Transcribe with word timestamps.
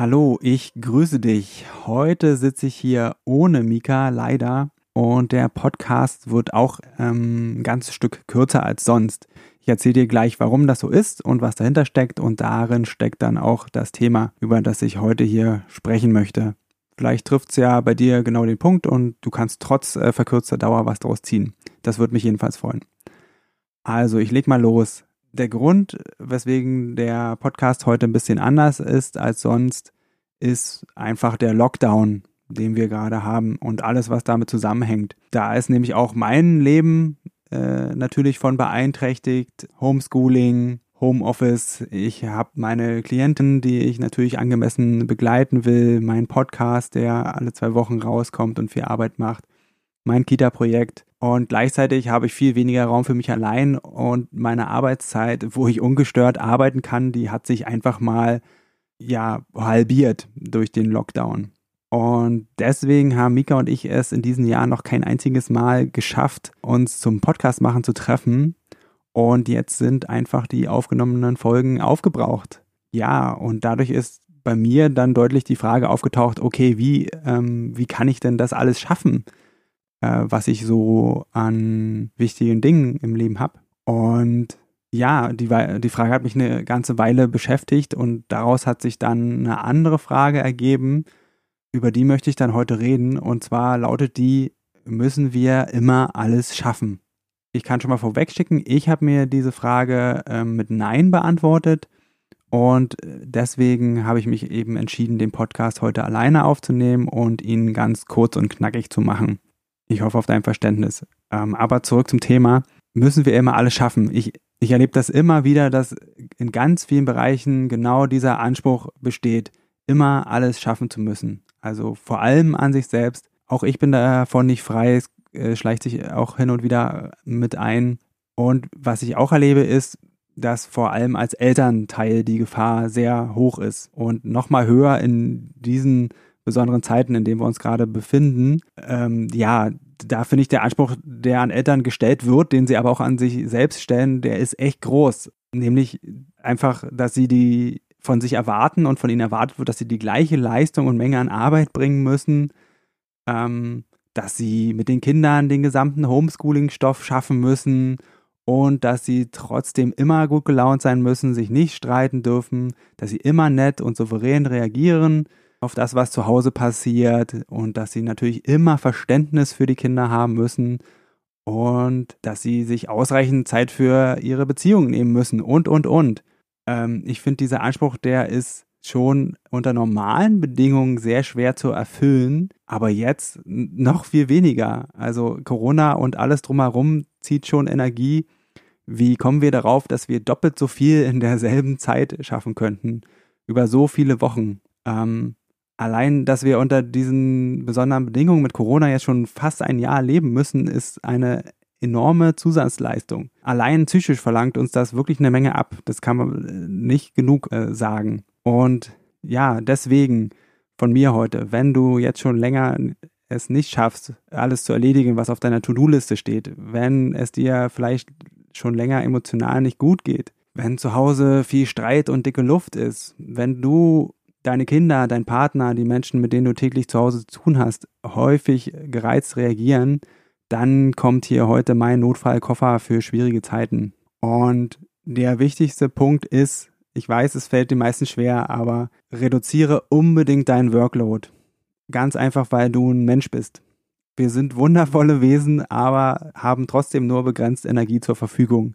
Hallo, 0.00 0.38
ich 0.40 0.72
grüße 0.80 1.20
dich. 1.20 1.66
Heute 1.86 2.38
sitze 2.38 2.68
ich 2.68 2.74
hier 2.74 3.16
ohne 3.26 3.62
Mika, 3.62 4.08
leider. 4.08 4.70
Und 4.94 5.30
der 5.30 5.50
Podcast 5.50 6.30
wird 6.30 6.54
auch 6.54 6.80
ähm, 6.98 7.58
ein 7.58 7.62
ganzes 7.62 7.92
Stück 7.92 8.26
kürzer 8.26 8.64
als 8.64 8.82
sonst. 8.86 9.28
Ich 9.60 9.68
erzähle 9.68 9.92
dir 9.92 10.06
gleich, 10.06 10.40
warum 10.40 10.66
das 10.66 10.80
so 10.80 10.88
ist 10.88 11.22
und 11.22 11.42
was 11.42 11.54
dahinter 11.54 11.84
steckt. 11.84 12.18
Und 12.18 12.40
darin 12.40 12.86
steckt 12.86 13.20
dann 13.20 13.36
auch 13.36 13.68
das 13.68 13.92
Thema, 13.92 14.32
über 14.40 14.62
das 14.62 14.80
ich 14.80 14.96
heute 14.96 15.22
hier 15.22 15.64
sprechen 15.68 16.12
möchte. 16.12 16.54
Vielleicht 16.96 17.26
trifft 17.26 17.50
es 17.50 17.56
ja 17.56 17.78
bei 17.82 17.92
dir 17.92 18.22
genau 18.22 18.46
den 18.46 18.56
Punkt 18.56 18.86
und 18.86 19.16
du 19.20 19.28
kannst 19.28 19.60
trotz 19.60 19.96
äh, 19.96 20.14
verkürzter 20.14 20.56
Dauer 20.56 20.86
was 20.86 21.00
daraus 21.00 21.20
ziehen. 21.20 21.52
Das 21.82 21.98
würde 21.98 22.14
mich 22.14 22.24
jedenfalls 22.24 22.56
freuen. 22.56 22.86
Also, 23.82 24.16
ich 24.16 24.30
leg 24.30 24.46
mal 24.46 24.62
los 24.62 25.04
der 25.32 25.48
Grund, 25.48 25.98
weswegen 26.18 26.96
der 26.96 27.36
Podcast 27.36 27.86
heute 27.86 28.06
ein 28.06 28.12
bisschen 28.12 28.38
anders 28.38 28.80
ist 28.80 29.16
als 29.16 29.40
sonst, 29.40 29.92
ist 30.40 30.86
einfach 30.94 31.36
der 31.36 31.54
Lockdown, 31.54 32.22
den 32.48 32.76
wir 32.76 32.88
gerade 32.88 33.22
haben 33.22 33.56
und 33.56 33.84
alles, 33.84 34.10
was 34.10 34.24
damit 34.24 34.50
zusammenhängt. 34.50 35.16
Da 35.30 35.54
ist 35.54 35.70
nämlich 35.70 35.94
auch 35.94 36.14
mein 36.14 36.60
Leben 36.60 37.18
äh, 37.50 37.94
natürlich 37.94 38.38
von 38.38 38.56
beeinträchtigt. 38.56 39.68
Homeschooling, 39.80 40.80
Homeoffice. 41.00 41.86
Ich 41.90 42.24
habe 42.24 42.50
meine 42.54 43.02
Klienten, 43.02 43.60
die 43.60 43.80
ich 43.80 43.98
natürlich 43.98 44.38
angemessen 44.38 45.06
begleiten 45.06 45.64
will. 45.64 46.00
Mein 46.00 46.26
Podcast, 46.26 46.94
der 46.94 47.36
alle 47.36 47.52
zwei 47.52 47.74
Wochen 47.74 48.00
rauskommt 48.00 48.58
und 48.58 48.70
viel 48.70 48.82
Arbeit 48.84 49.18
macht. 49.18 49.44
Mein 50.04 50.26
Kita-Projekt. 50.26 51.04
Und 51.18 51.50
gleichzeitig 51.50 52.08
habe 52.08 52.26
ich 52.26 52.32
viel 52.32 52.54
weniger 52.54 52.86
Raum 52.86 53.04
für 53.04 53.14
mich 53.14 53.30
allein 53.30 53.76
und 53.76 54.32
meine 54.32 54.68
Arbeitszeit, 54.68 55.48
wo 55.50 55.68
ich 55.68 55.80
ungestört 55.80 56.38
arbeiten 56.38 56.80
kann, 56.80 57.12
die 57.12 57.28
hat 57.30 57.46
sich 57.46 57.66
einfach 57.66 58.00
mal 58.00 58.40
ja 58.98 59.42
halbiert 59.54 60.28
durch 60.34 60.72
den 60.72 60.86
Lockdown. 60.86 61.50
Und 61.90 62.46
deswegen 62.58 63.16
haben 63.16 63.34
Mika 63.34 63.56
und 63.56 63.68
ich 63.68 63.84
es 63.84 64.12
in 64.12 64.22
diesem 64.22 64.46
Jahr 64.46 64.66
noch 64.66 64.84
kein 64.84 65.02
einziges 65.02 65.50
Mal 65.50 65.88
geschafft, 65.88 66.52
uns 66.62 67.00
zum 67.00 67.20
Podcast 67.20 67.60
machen 67.60 67.82
zu 67.82 67.92
treffen. 67.92 68.54
Und 69.12 69.48
jetzt 69.48 69.76
sind 69.76 70.08
einfach 70.08 70.46
die 70.46 70.68
aufgenommenen 70.68 71.36
Folgen 71.36 71.80
aufgebraucht. 71.80 72.62
Ja, 72.92 73.32
und 73.32 73.64
dadurch 73.64 73.90
ist 73.90 74.22
bei 74.44 74.54
mir 74.54 74.88
dann 74.88 75.14
deutlich 75.14 75.42
die 75.42 75.56
Frage 75.56 75.90
aufgetaucht, 75.90 76.40
okay, 76.40 76.78
wie, 76.78 77.08
ähm, 77.24 77.76
wie 77.76 77.86
kann 77.86 78.08
ich 78.08 78.20
denn 78.20 78.38
das 78.38 78.52
alles 78.52 78.80
schaffen? 78.80 79.24
Äh, 80.00 80.20
was 80.24 80.48
ich 80.48 80.64
so 80.64 81.26
an 81.32 82.10
wichtigen 82.16 82.60
Dingen 82.60 82.96
im 82.96 83.14
Leben 83.14 83.38
habe. 83.38 83.60
Und 83.84 84.58
ja, 84.92 85.32
die, 85.32 85.48
die 85.80 85.88
Frage 85.88 86.12
hat 86.12 86.24
mich 86.24 86.34
eine 86.34 86.64
ganze 86.64 86.98
Weile 86.98 87.28
beschäftigt 87.28 87.94
und 87.94 88.24
daraus 88.28 88.66
hat 88.66 88.82
sich 88.82 88.98
dann 88.98 89.40
eine 89.40 89.62
andere 89.62 89.98
Frage 89.98 90.38
ergeben, 90.38 91.04
über 91.72 91.92
die 91.92 92.04
möchte 92.04 92.30
ich 92.30 92.36
dann 92.36 92.54
heute 92.54 92.80
reden. 92.80 93.18
Und 93.18 93.44
zwar 93.44 93.78
lautet 93.78 94.16
die, 94.16 94.52
müssen 94.84 95.32
wir 95.32 95.68
immer 95.68 96.16
alles 96.16 96.56
schaffen? 96.56 97.00
Ich 97.52 97.62
kann 97.62 97.80
schon 97.80 97.90
mal 97.90 97.96
vorwegschicken, 97.96 98.62
ich 98.64 98.88
habe 98.88 99.04
mir 99.04 99.26
diese 99.26 99.52
Frage 99.52 100.22
äh, 100.26 100.44
mit 100.44 100.70
Nein 100.70 101.10
beantwortet. 101.10 101.88
Und 102.48 102.96
deswegen 103.04 104.04
habe 104.04 104.18
ich 104.18 104.26
mich 104.26 104.50
eben 104.50 104.76
entschieden, 104.76 105.18
den 105.18 105.30
Podcast 105.30 105.82
heute 105.82 106.04
alleine 106.04 106.44
aufzunehmen 106.44 107.06
und 107.06 107.42
ihn 107.42 107.72
ganz 107.72 108.06
kurz 108.06 108.36
und 108.36 108.48
knackig 108.48 108.90
zu 108.90 109.00
machen. 109.00 109.38
Ich 109.90 110.02
hoffe 110.02 110.18
auf 110.18 110.26
dein 110.26 110.44
Verständnis. 110.44 111.04
Ähm, 111.32 111.56
aber 111.56 111.82
zurück 111.82 112.08
zum 112.08 112.20
Thema. 112.20 112.62
Müssen 112.94 113.26
wir 113.26 113.36
immer 113.36 113.56
alles 113.56 113.74
schaffen? 113.74 114.14
Ich, 114.14 114.32
ich 114.60 114.70
erlebe 114.70 114.92
das 114.92 115.08
immer 115.08 115.42
wieder, 115.42 115.68
dass 115.68 115.96
in 116.38 116.52
ganz 116.52 116.84
vielen 116.84 117.04
Bereichen 117.04 117.68
genau 117.68 118.06
dieser 118.06 118.38
Anspruch 118.38 118.88
besteht, 119.00 119.50
immer 119.88 120.28
alles 120.28 120.60
schaffen 120.60 120.90
zu 120.90 121.00
müssen. 121.00 121.42
Also 121.60 121.96
vor 121.96 122.20
allem 122.22 122.54
an 122.54 122.72
sich 122.72 122.86
selbst. 122.86 123.30
Auch 123.46 123.64
ich 123.64 123.80
bin 123.80 123.90
davon 123.90 124.46
nicht 124.46 124.62
frei. 124.62 124.94
Es 124.94 125.10
äh, 125.32 125.56
schleicht 125.56 125.82
sich 125.82 126.08
auch 126.12 126.36
hin 126.36 126.50
und 126.50 126.62
wieder 126.62 127.10
mit 127.24 127.58
ein. 127.58 127.98
Und 128.36 128.68
was 128.76 129.02
ich 129.02 129.16
auch 129.16 129.32
erlebe, 129.32 129.62
ist, 129.62 129.98
dass 130.36 130.66
vor 130.66 130.92
allem 130.92 131.16
als 131.16 131.34
Elternteil 131.34 132.22
die 132.22 132.38
Gefahr 132.38 132.90
sehr 132.90 133.34
hoch 133.34 133.58
ist 133.58 133.90
und 133.92 134.24
nochmal 134.24 134.68
höher 134.68 134.98
in 134.98 135.50
diesen 135.56 136.10
besonderen 136.44 136.82
Zeiten, 136.82 137.14
in 137.14 137.24
denen 137.24 137.40
wir 137.40 137.46
uns 137.46 137.58
gerade 137.58 137.86
befinden, 137.86 138.60
ähm, 138.76 139.28
ja, 139.32 139.70
da 140.06 140.24
finde 140.24 140.42
ich 140.42 140.48
der 140.48 140.62
Anspruch, 140.62 140.96
der 141.02 141.40
an 141.40 141.50
Eltern 141.50 141.82
gestellt 141.82 142.26
wird, 142.26 142.52
den 142.52 142.66
sie 142.66 142.76
aber 142.76 142.90
auch 142.90 143.00
an 143.00 143.18
sich 143.18 143.48
selbst 143.48 143.82
stellen, 143.82 144.20
der 144.20 144.38
ist 144.38 144.58
echt 144.58 144.80
groß. 144.80 145.30
Nämlich 145.52 146.00
einfach, 146.42 146.84
dass 146.90 147.14
sie 147.14 147.28
die 147.28 147.82
von 147.98 148.20
sich 148.20 148.32
erwarten 148.32 148.86
und 148.86 148.98
von 148.98 149.10
ihnen 149.10 149.20
erwartet 149.20 149.58
wird, 149.58 149.68
dass 149.68 149.78
sie 149.78 149.88
die 149.88 149.98
gleiche 149.98 150.36
Leistung 150.36 150.86
und 150.86 150.96
Menge 150.96 151.18
an 151.18 151.28
Arbeit 151.28 151.72
bringen 151.72 152.02
müssen, 152.02 152.52
ähm, 153.26 153.84
dass 154.14 154.36
sie 154.36 154.72
mit 154.72 154.88
den 154.88 155.00
Kindern 155.00 155.48
den 155.48 155.62
gesamten 155.62 156.08
Homeschooling-Stoff 156.08 157.04
schaffen 157.04 157.40
müssen 157.40 157.98
und 158.44 158.84
dass 158.84 159.04
sie 159.04 159.30
trotzdem 159.30 159.92
immer 159.96 160.26
gut 160.28 160.46
gelaunt 160.46 160.82
sein 160.82 161.02
müssen, 161.02 161.34
sich 161.34 161.50
nicht 161.50 161.74
streiten 161.74 162.22
dürfen, 162.22 162.72
dass 162.96 163.10
sie 163.10 163.18
immer 163.18 163.50
nett 163.50 163.80
und 163.80 163.96
souverän 163.96 164.46
reagieren 164.46 165.26
auf 165.60 165.74
das, 165.74 165.94
was 165.94 166.10
zu 166.10 166.26
Hause 166.26 166.50
passiert 166.50 167.44
und 167.48 167.76
dass 167.76 167.92
sie 167.92 168.02
natürlich 168.02 168.48
immer 168.48 168.78
Verständnis 168.78 169.52
für 169.52 169.66
die 169.66 169.76
Kinder 169.76 170.10
haben 170.10 170.32
müssen 170.32 170.78
und 171.44 172.16
dass 172.22 172.42
sie 172.42 172.64
sich 172.64 172.88
ausreichend 172.88 173.46
Zeit 173.46 173.70
für 173.70 174.18
ihre 174.20 174.46
Beziehung 174.46 174.86
nehmen 174.86 175.12
müssen 175.12 175.40
und, 175.40 175.68
und, 175.68 175.86
und. 175.86 176.22
Ähm, 176.66 177.02
ich 177.06 177.20
finde, 177.20 177.38
dieser 177.38 177.60
Anspruch, 177.60 177.96
der 177.96 178.28
ist 178.28 178.66
schon 178.82 179.36
unter 179.50 179.72
normalen 179.72 180.40
Bedingungen 180.40 180.98
sehr 180.98 181.22
schwer 181.22 181.54
zu 181.54 181.70
erfüllen, 181.70 182.48
aber 182.64 182.88
jetzt 182.88 183.40
noch 183.44 184.06
viel 184.06 184.28
weniger. 184.28 184.88
Also 184.94 185.38
Corona 185.44 185.92
und 185.92 186.16
alles 186.16 186.40
drumherum 186.40 187.04
zieht 187.20 187.46
schon 187.46 187.66
Energie. 187.66 188.26
Wie 188.86 189.16
kommen 189.16 189.42
wir 189.42 189.50
darauf, 189.50 189.86
dass 189.86 190.08
wir 190.08 190.20
doppelt 190.20 190.58
so 190.58 190.66
viel 190.66 191.02
in 191.02 191.20
derselben 191.20 191.78
Zeit 191.78 192.16
schaffen 192.20 192.54
könnten? 192.54 193.02
Über 193.46 193.66
so 193.66 193.86
viele 193.86 194.20
Wochen. 194.22 194.60
Ähm, 194.86 195.36
allein, 195.80 196.26
dass 196.26 196.44
wir 196.44 196.58
unter 196.58 196.82
diesen 196.82 197.64
besonderen 197.64 198.06
Bedingungen 198.06 198.42
mit 198.42 198.52
Corona 198.52 198.90
jetzt 198.90 199.04
schon 199.04 199.26
fast 199.26 199.62
ein 199.62 199.78
Jahr 199.78 200.02
leben 200.02 200.30
müssen, 200.32 200.66
ist 200.66 201.02
eine 201.04 201.42
enorme 201.80 202.36
Zusatzleistung. 202.36 203.30
Allein 203.42 203.86
psychisch 203.86 204.20
verlangt 204.20 204.58
uns 204.58 204.72
das 204.72 204.92
wirklich 204.92 205.18
eine 205.20 205.30
Menge 205.30 205.54
ab. 205.54 205.78
Das 205.86 206.02
kann 206.02 206.18
man 206.18 206.44
äh, 206.44 206.68
nicht 206.68 207.14
genug 207.14 207.50
äh, 207.50 207.74
sagen. 207.74 208.24
Und 208.42 208.92
ja, 209.22 209.62
deswegen 209.62 210.30
von 210.78 210.92
mir 210.92 211.14
heute, 211.14 211.50
wenn 211.50 211.72
du 211.72 211.98
jetzt 211.98 212.20
schon 212.20 212.36
länger 212.36 212.76
es 213.30 213.48
nicht 213.48 213.70
schaffst, 213.70 214.14
alles 214.30 214.64
zu 214.64 214.74
erledigen, 214.74 215.16
was 215.16 215.30
auf 215.30 215.40
deiner 215.40 215.62
To-Do-Liste 215.62 216.16
steht, 216.16 216.52
wenn 216.56 217.14
es 217.14 217.32
dir 217.32 217.70
vielleicht 217.70 218.10
schon 218.52 218.74
länger 218.74 219.02
emotional 219.02 219.62
nicht 219.62 219.78
gut 219.78 220.04
geht, 220.04 220.32
wenn 220.52 220.78
zu 220.78 220.94
Hause 220.94 221.44
viel 221.44 221.66
Streit 221.66 222.08
und 222.10 222.26
dicke 222.26 222.42
Luft 222.42 222.76
ist, 222.76 223.14
wenn 223.18 223.62
du 223.62 224.14
deine 224.42 224.64
Kinder, 224.64 225.06
dein 225.06 225.24
Partner, 225.24 225.74
die 225.74 225.84
Menschen, 225.84 226.20
mit 226.20 226.32
denen 226.32 226.46
du 226.46 226.54
täglich 226.54 226.88
zu 226.88 226.98
Hause 226.98 227.26
zu 227.26 227.40
tun 227.40 227.58
hast, 227.58 227.88
häufig 228.04 228.72
gereizt 228.84 229.36
reagieren, 229.36 230.00
dann 230.48 230.92
kommt 230.92 231.24
hier 231.24 231.46
heute 231.46 231.74
mein 231.74 232.00
Notfallkoffer 232.00 232.78
für 232.80 233.02
schwierige 233.02 233.42
Zeiten. 233.42 233.92
Und 234.20 234.78
der 235.04 235.38
wichtigste 235.38 235.88
Punkt 235.88 236.24
ist, 236.24 236.70
ich 236.92 237.08
weiß, 237.08 237.36
es 237.36 237.46
fällt 237.46 237.70
den 237.70 237.78
meisten 237.78 238.06
schwer, 238.06 238.50
aber 238.50 238.90
reduziere 239.12 239.82
unbedingt 239.88 240.48
deinen 240.48 240.72
Workload. 240.72 241.28
Ganz 241.90 242.16
einfach, 242.16 242.48
weil 242.50 242.70
du 242.70 242.92
ein 242.92 243.04
Mensch 243.04 243.30
bist. 243.30 243.62
Wir 244.16 244.28
sind 244.28 244.56
wundervolle 244.56 245.20
Wesen, 245.20 245.64
aber 245.70 246.32
haben 246.34 246.66
trotzdem 246.66 247.06
nur 247.06 247.24
begrenzt 247.24 247.64
Energie 247.64 248.00
zur 248.00 248.16
Verfügung. 248.16 248.74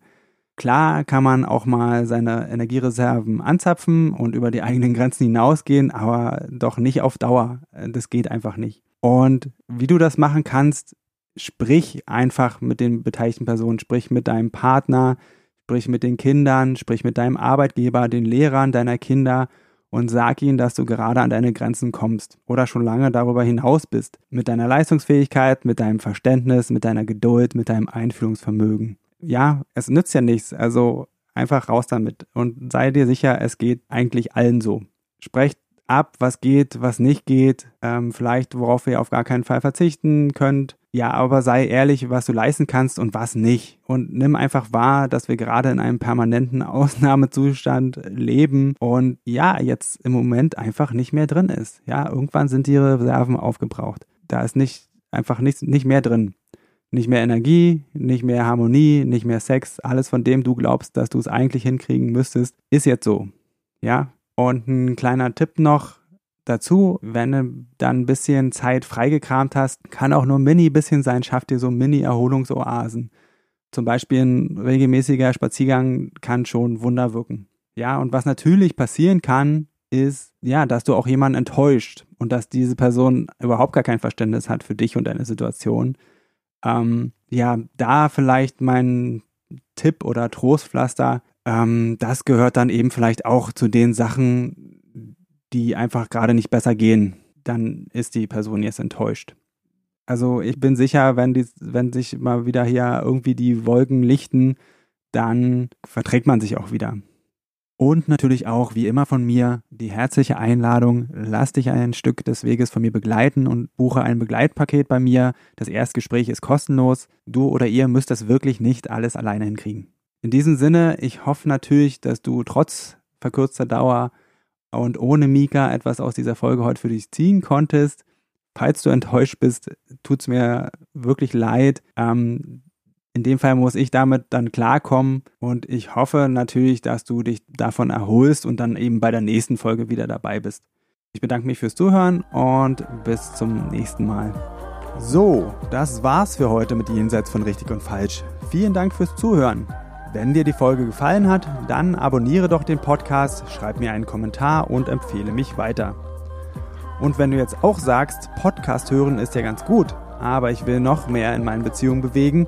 Klar 0.58 1.04
kann 1.04 1.24
man 1.24 1.44
auch 1.44 1.66
mal 1.66 2.06
seine 2.06 2.50
Energiereserven 2.50 3.42
anzapfen 3.42 4.14
und 4.14 4.36
über 4.36 4.52
die 4.52 4.62
eigenen 4.62 4.94
Grenzen 4.94 5.26
hinausgehen, 5.26 5.92
aber 5.92 6.46
doch 6.50 6.78
nicht 6.78 7.02
auf 7.02 7.18
Dauer. 7.18 7.60
Das 7.90 8.10
geht 8.10 8.32
einfach 8.32 8.56
nicht. 8.56 8.82
Und 9.02 9.50
wie 9.68 9.88
du 9.88 9.98
das 9.98 10.18
machen 10.18 10.44
kannst, 10.44 10.96
sprich 11.36 12.08
einfach 12.08 12.62
mit 12.62 12.80
den 12.80 13.04
beteiligten 13.04 13.46
Personen, 13.46 13.80
sprich 13.80 14.12
mit 14.12 14.28
deinem 14.28 14.52
Partner, 14.52 15.18
sprich 15.64 15.90
mit 15.90 16.04
den 16.04 16.16
Kindern, 16.16 16.78
sprich 16.78 17.04
mit 17.04 17.18
deinem 17.18 17.38
Arbeitgeber, 17.38 18.08
den 18.08 18.24
Lehrern 18.24 18.72
deiner 18.72 18.98
Kinder 18.98 19.50
und 19.90 20.10
sag 20.10 20.42
ihnen, 20.42 20.58
dass 20.58 20.74
du 20.74 20.86
gerade 20.86 21.22
an 21.22 21.30
deine 21.30 21.54
Grenzen 21.54 21.92
kommst 21.92 22.38
oder 22.46 22.66
schon 22.66 22.84
lange 22.84 23.12
darüber 23.12 23.44
hinaus 23.44 23.88
bist. 23.88 24.20
Mit 24.30 24.48
deiner 24.48 24.68
Leistungsfähigkeit, 24.68 25.66
mit 25.66 25.80
deinem 25.80 26.00
Verständnis, 26.00 26.70
mit 26.70 26.86
deiner 26.86 27.04
Geduld, 27.04 27.56
mit 27.56 27.70
deinem 27.70 27.90
Einfühlungsvermögen. 27.90 28.98
Ja, 29.20 29.64
es 29.74 29.90
nützt 29.90 30.14
ja 30.14 30.22
nichts, 30.22 30.54
also 30.54 31.08
einfach 31.34 31.70
raus 31.70 31.88
damit 31.88 32.28
und 32.34 32.72
sei 32.72 32.92
dir 32.92 33.06
sicher, 33.06 33.42
es 33.42 33.58
geht 33.58 33.82
eigentlich 33.90 34.36
allen 34.36 34.62
so. 34.62 34.84
Sprecht 35.20 35.60
ab, 35.88 36.16
was 36.20 36.42
geht, 36.42 36.82
was 36.82 37.00
nicht 37.00 37.26
geht, 37.26 37.68
ähm, 37.82 38.12
vielleicht 38.12 38.58
worauf 38.58 38.88
ihr 38.88 39.00
auf 39.00 39.10
gar 39.10 39.24
keinen 39.24 39.44
Fall 39.44 39.62
verzichten 39.62 40.34
könnt. 40.34 40.78
Ja, 40.92 41.12
aber 41.12 41.42
sei 41.42 41.68
ehrlich, 41.68 42.10
was 42.10 42.26
du 42.26 42.32
leisten 42.32 42.68
kannst 42.68 43.00
und 43.00 43.14
was 43.14 43.36
nicht. 43.36 43.80
Und 43.86 44.14
nimm 44.14 44.36
einfach 44.36 44.72
wahr, 44.72 45.10
dass 45.10 45.28
wir 45.28 45.36
gerade 45.36 45.70
in 45.70 45.80
einem 45.80 46.00
permanenten 46.00 46.62
Ausnahmezustand 46.64 48.02
leben 48.06 48.76
und 48.80 49.18
ja, 49.26 49.60
jetzt 49.62 50.00
im 50.06 50.14
Moment 50.14 50.58
einfach 50.58 50.94
nicht 50.94 51.12
mehr 51.12 51.28
drin 51.28 51.50
ist. 51.50 51.82
Ja, 51.86 52.10
irgendwann 52.10 52.48
sind 52.48 52.68
die 52.68 52.78
Reserven 52.78 53.36
aufgebraucht. 53.36 54.08
Da 54.28 54.42
ist 54.42 54.56
nicht 54.56 54.90
einfach 55.12 55.40
nicht, 55.40 55.62
nicht 55.64 55.86
mehr 55.86 56.02
drin. 56.02 56.36
Nicht 56.96 57.10
mehr 57.10 57.22
Energie, 57.22 57.84
nicht 57.92 58.24
mehr 58.24 58.46
Harmonie, 58.46 59.04
nicht 59.04 59.26
mehr 59.26 59.42
Sex. 59.42 59.82
Alles 59.82 60.08
von 60.08 60.24
dem 60.24 60.44
du 60.44 60.56
glaubst, 60.56 60.96
dass 60.96 61.10
du 61.10 61.20
es 61.20 61.28
eigentlich 61.28 61.64
hinkriegen 61.64 62.14
müsstest, 62.14 62.56
ist 62.70 62.86
jetzt 62.86 63.04
so. 63.04 63.28
Ja, 63.82 64.14
und 64.36 64.66
ein 64.70 64.96
kleiner 64.96 65.36
Tipp 65.36 65.60
noch 65.60 65.98
dazu, 66.46 66.98
wenn 67.02 67.32
du 67.34 67.66
dann 67.78 68.00
ein 68.00 68.06
bisschen 68.06 68.54
Zeit 68.54 68.86
freigekramt 68.86 69.58
hast, 69.58 69.92
kann 69.92 70.14
auch 70.14 70.26
nur 70.26 70.40
mini 70.40 70.70
bisschen 70.70 71.04
sein, 71.04 71.22
schafft 71.22 71.50
dir 71.50 71.60
so 71.60 71.70
Mini-Erholungsoasen. 71.70 73.12
Zum 73.72 73.84
Beispiel 73.84 74.22
ein 74.22 74.58
regelmäßiger 74.58 75.34
Spaziergang 75.34 76.12
kann 76.22 76.46
schon 76.46 76.82
Wunder 76.82 77.14
wirken. 77.14 77.50
Ja, 77.76 77.98
und 78.00 78.14
was 78.14 78.24
natürlich 78.24 78.78
passieren 78.78 79.22
kann, 79.22 79.68
ist, 79.90 80.32
ja, 80.40 80.66
dass 80.66 80.86
du 80.86 80.96
auch 80.96 81.08
jemanden 81.08 81.40
enttäuscht 81.40 82.06
und 82.20 82.32
dass 82.32 82.48
diese 82.48 82.78
Person 82.78 83.28
überhaupt 83.42 83.74
gar 83.74 83.84
kein 83.84 84.00
Verständnis 84.00 84.48
hat 84.48 84.64
für 84.64 84.76
dich 84.76 84.96
und 84.96 85.04
deine 85.04 85.26
Situation. 85.26 85.98
Ähm, 86.66 87.14
ja, 87.30 87.60
da 87.78 88.10
vielleicht 88.10 88.60
mein 88.60 89.22
Tipp 89.76 90.04
oder 90.04 90.30
Trostpflaster, 90.30 91.22
ähm, 91.46 91.98
das 92.00 92.26
gehört 92.26 92.58
dann 92.58 92.70
eben 92.70 92.92
vielleicht 92.92 93.26
auch 93.26 93.54
zu 93.54 93.68
den 93.68 93.94
Sachen, 93.94 94.82
die 95.54 95.76
einfach 95.76 96.10
gerade 96.10 96.34
nicht 96.34 96.50
besser 96.50 96.76
gehen. 96.76 97.16
Dann 97.44 97.86
ist 97.94 98.16
die 98.16 98.28
Person 98.28 98.64
jetzt 98.64 98.80
enttäuscht. 98.80 99.36
Also 100.08 100.42
ich 100.42 100.60
bin 100.60 100.76
sicher, 100.76 101.16
wenn, 101.16 101.34
die, 101.34 101.46
wenn 101.60 101.94
sich 101.94 102.18
mal 102.18 102.46
wieder 102.46 102.64
hier 102.64 103.02
irgendwie 103.04 103.36
die 103.36 103.66
Wolken 103.66 104.04
lichten, 104.04 104.56
dann 105.12 105.70
verträgt 105.86 106.28
man 106.28 106.42
sich 106.42 106.58
auch 106.58 106.72
wieder. 106.72 106.98
Und 107.78 108.08
natürlich 108.08 108.48
auch, 108.48 108.74
wie 108.74 108.88
immer 108.88 109.06
von 109.06 109.24
mir, 109.24 109.62
die 109.70 109.92
herzliche 109.92 110.38
Einladung, 110.38 111.10
lass 111.12 111.52
dich 111.52 111.70
ein 111.70 111.92
Stück 111.94 112.24
des 112.24 112.46
Weges 112.46 112.70
von 112.70 112.82
mir 112.82 112.92
begleiten 112.92 113.48
und 113.48 113.76
buche 113.76 114.02
ein 114.02 114.18
Begleitpaket 114.18 114.88
bei 114.88 115.02
mir. 115.02 115.34
Das 115.58 115.68
Erstgespräch 115.68 116.30
ist 116.30 116.42
kostenlos. 116.42 117.10
Du 117.26 117.50
oder 117.50 117.68
ihr 117.68 117.90
müsst 117.90 118.12
das 118.12 118.30
wirklich 118.30 118.62
nicht 118.62 118.90
alles 118.90 119.18
alleine 119.18 119.44
hinkriegen. 119.44 119.88
In 120.22 120.32
diesem 120.32 120.56
Sinne, 120.56 120.98
ich 121.02 121.26
hoffe 121.26 121.50
natürlich, 121.50 122.00
dass 122.00 122.22
du 122.22 122.44
trotz 122.44 122.96
verkürzter 123.20 123.66
Dauer 123.66 124.12
und 124.72 124.98
ohne 124.98 125.28
Mika 125.28 125.74
etwas 125.74 126.00
aus 126.00 126.16
dieser 126.16 126.36
Folge 126.36 126.64
heute 126.64 126.80
für 126.80 126.90
dich 126.90 127.12
ziehen 127.12 127.42
konntest. 127.42 128.06
Falls 128.56 128.84
du 128.84 128.90
enttäuscht 128.90 129.40
bist, 129.40 129.70
tut 130.02 130.22
es 130.22 130.28
mir 130.30 130.72
wirklich 130.94 131.34
leid. 131.34 131.84
Ähm, 131.98 132.64
in 133.16 133.24
dem 133.24 133.40
Fall 133.40 133.56
muss 133.56 133.76
ich 133.76 133.92
damit 133.92 134.26
dann 134.32 134.52
klarkommen 134.52 135.24
und 135.40 135.70
ich 135.70 135.96
hoffe 135.96 136.28
natürlich, 136.30 136.82
dass 136.82 137.06
du 137.06 137.24
dich 137.24 137.42
davon 137.48 137.90
erholst 137.90 138.46
und 138.46 138.60
dann 138.60 138.76
eben 138.76 139.00
bei 139.00 139.10
der 139.10 139.22
nächsten 139.22 139.58
Folge 139.58 139.90
wieder 139.90 140.06
dabei 140.06 140.42
bist. 140.42 140.64
Ich 141.14 141.22
bedanke 141.22 141.48
mich 141.48 141.58
fürs 141.58 141.76
Zuhören 141.76 142.26
und 142.34 142.86
bis 143.06 143.34
zum 143.36 143.70
nächsten 143.70 144.06
Mal. 144.06 144.34
So, 145.00 145.56
das 145.72 146.04
war's 146.04 146.36
für 146.36 146.50
heute 146.50 146.76
mit 146.76 146.90
Jenseits 146.90 147.30
von 147.30 147.44
Richtig 147.44 147.72
und 147.72 147.82
Falsch. 147.82 148.22
Vielen 148.50 148.74
Dank 148.74 148.94
fürs 148.94 149.16
Zuhören. 149.16 149.66
Wenn 150.12 150.34
dir 150.34 150.44
die 150.44 150.52
Folge 150.52 150.86
gefallen 150.86 151.30
hat, 151.30 151.48
dann 151.70 151.96
abonniere 151.96 152.50
doch 152.50 152.66
den 152.66 152.80
Podcast, 152.80 153.50
schreib 153.50 153.80
mir 153.80 153.94
einen 153.94 154.06
Kommentar 154.06 154.70
und 154.70 154.90
empfehle 154.90 155.32
mich 155.32 155.58
weiter. 155.58 155.96
Und 157.00 157.18
wenn 157.18 157.32
du 157.32 157.38
jetzt 157.38 157.64
auch 157.64 157.80
sagst, 157.80 158.30
Podcast 158.42 158.92
hören 158.92 159.20
ist 159.20 159.36
ja 159.36 159.42
ganz 159.42 159.64
gut, 159.64 159.96
aber 160.20 160.52
ich 160.52 160.66
will 160.66 160.82
noch 160.82 161.08
mehr 161.08 161.34
in 161.34 161.46
meinen 161.46 161.64
Beziehungen 161.64 162.02
bewegen 162.02 162.48